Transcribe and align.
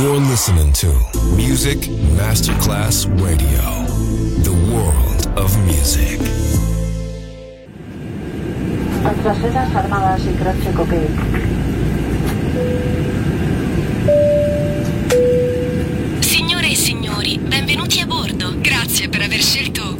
You're 0.00 0.16
listening 0.16 0.72
to 0.80 0.86
Music 1.36 1.76
Masterclass 2.16 3.04
Radio, 3.20 3.84
the 4.42 4.72
world 4.72 5.26
of 5.36 5.54
music. 5.66 6.18
Fuerzas 9.20 9.74
Armadas 9.74 10.22
y 10.24 10.32
Croce 10.38 10.72
Coque. 10.72 11.06
Signore 16.20 16.70
e 16.70 16.74
signori, 16.74 17.38
benvenuti 17.38 18.00
a 18.00 18.06
bordo. 18.06 18.54
Grazie 18.58 19.10
per 19.10 19.20
aver 19.20 19.42
scelto 19.42 19.99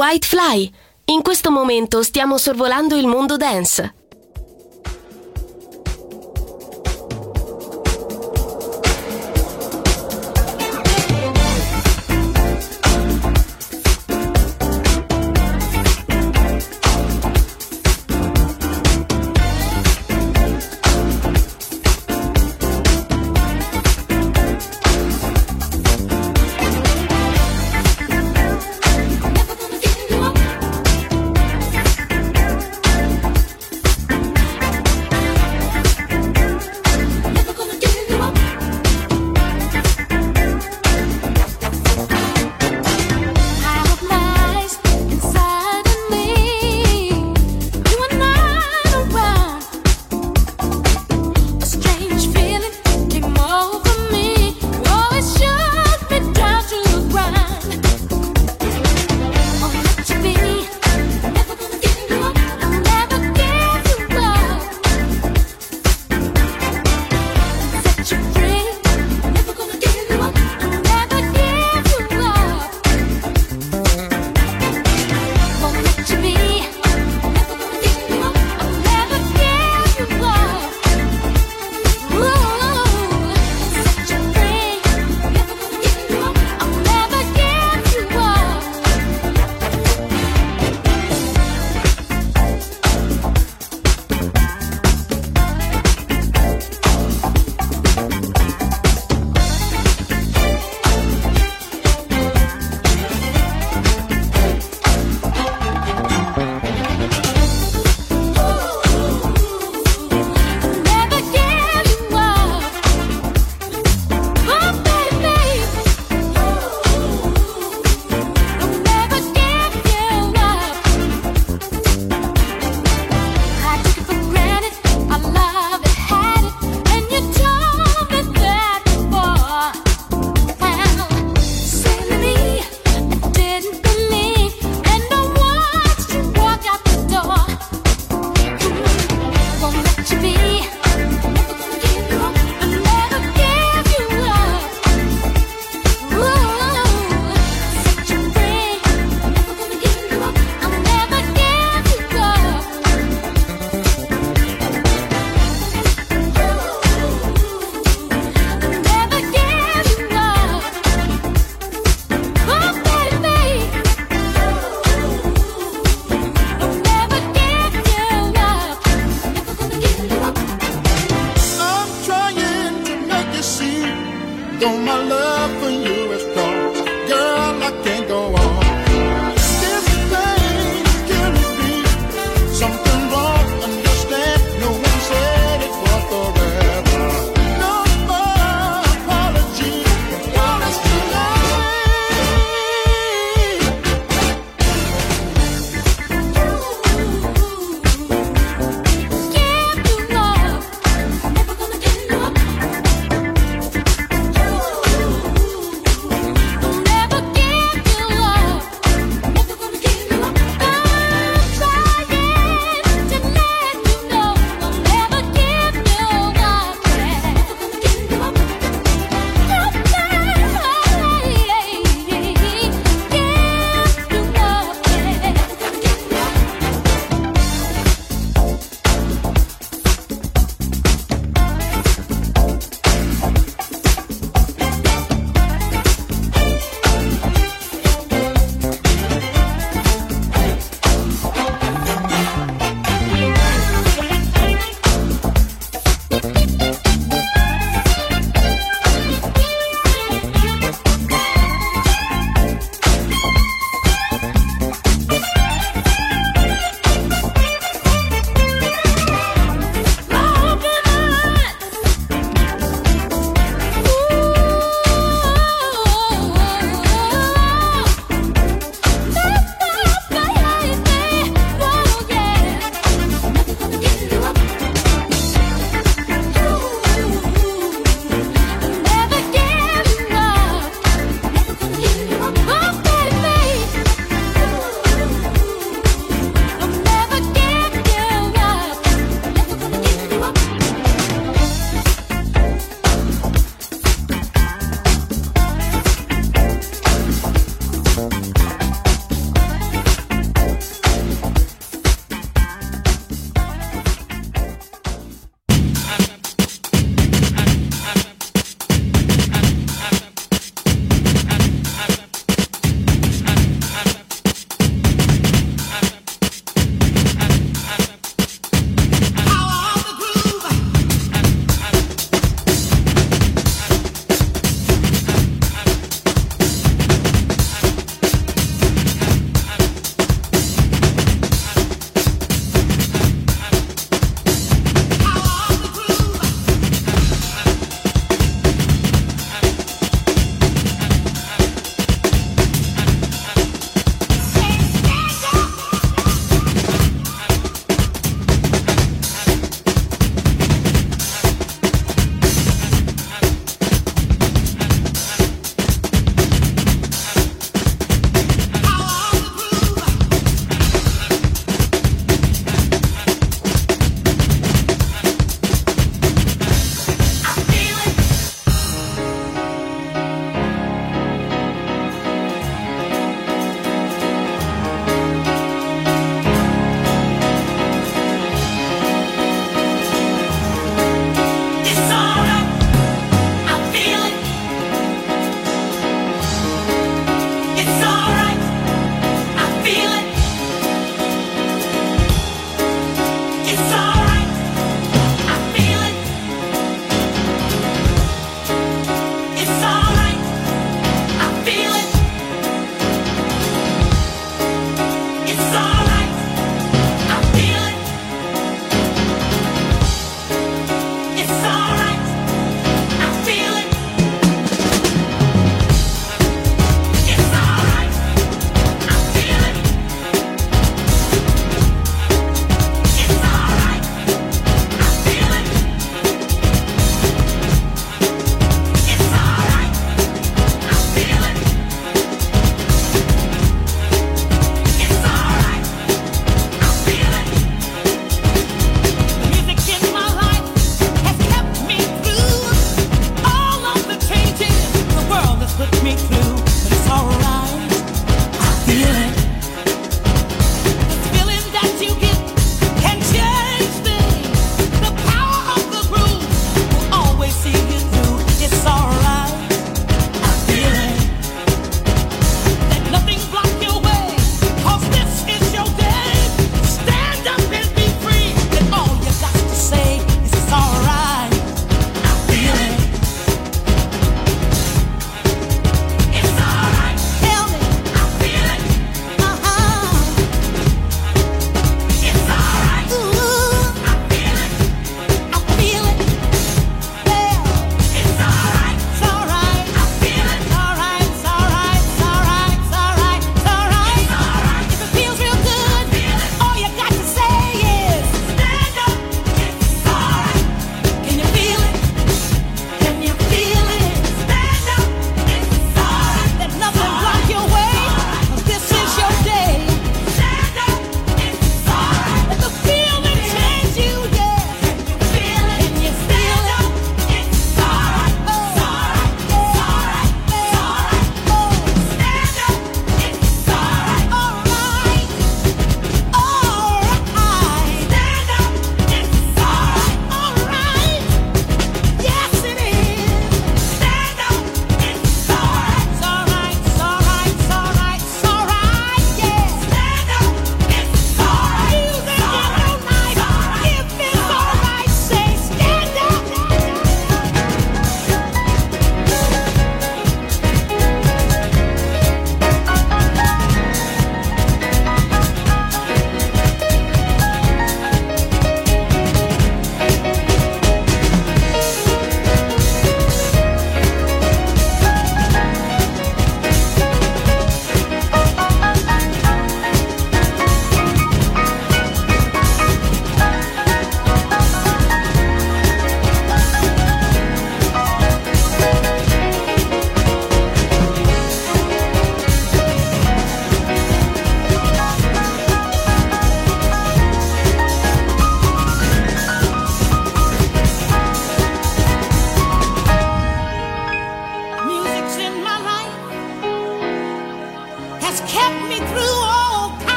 White 0.00 0.26
Fly. 0.26 0.72
In 1.12 1.20
questo 1.20 1.50
momento 1.50 2.02
stiamo 2.02 2.38
sorvolando 2.38 2.96
il 2.96 3.06
mondo 3.06 3.36
dance. 3.36 3.99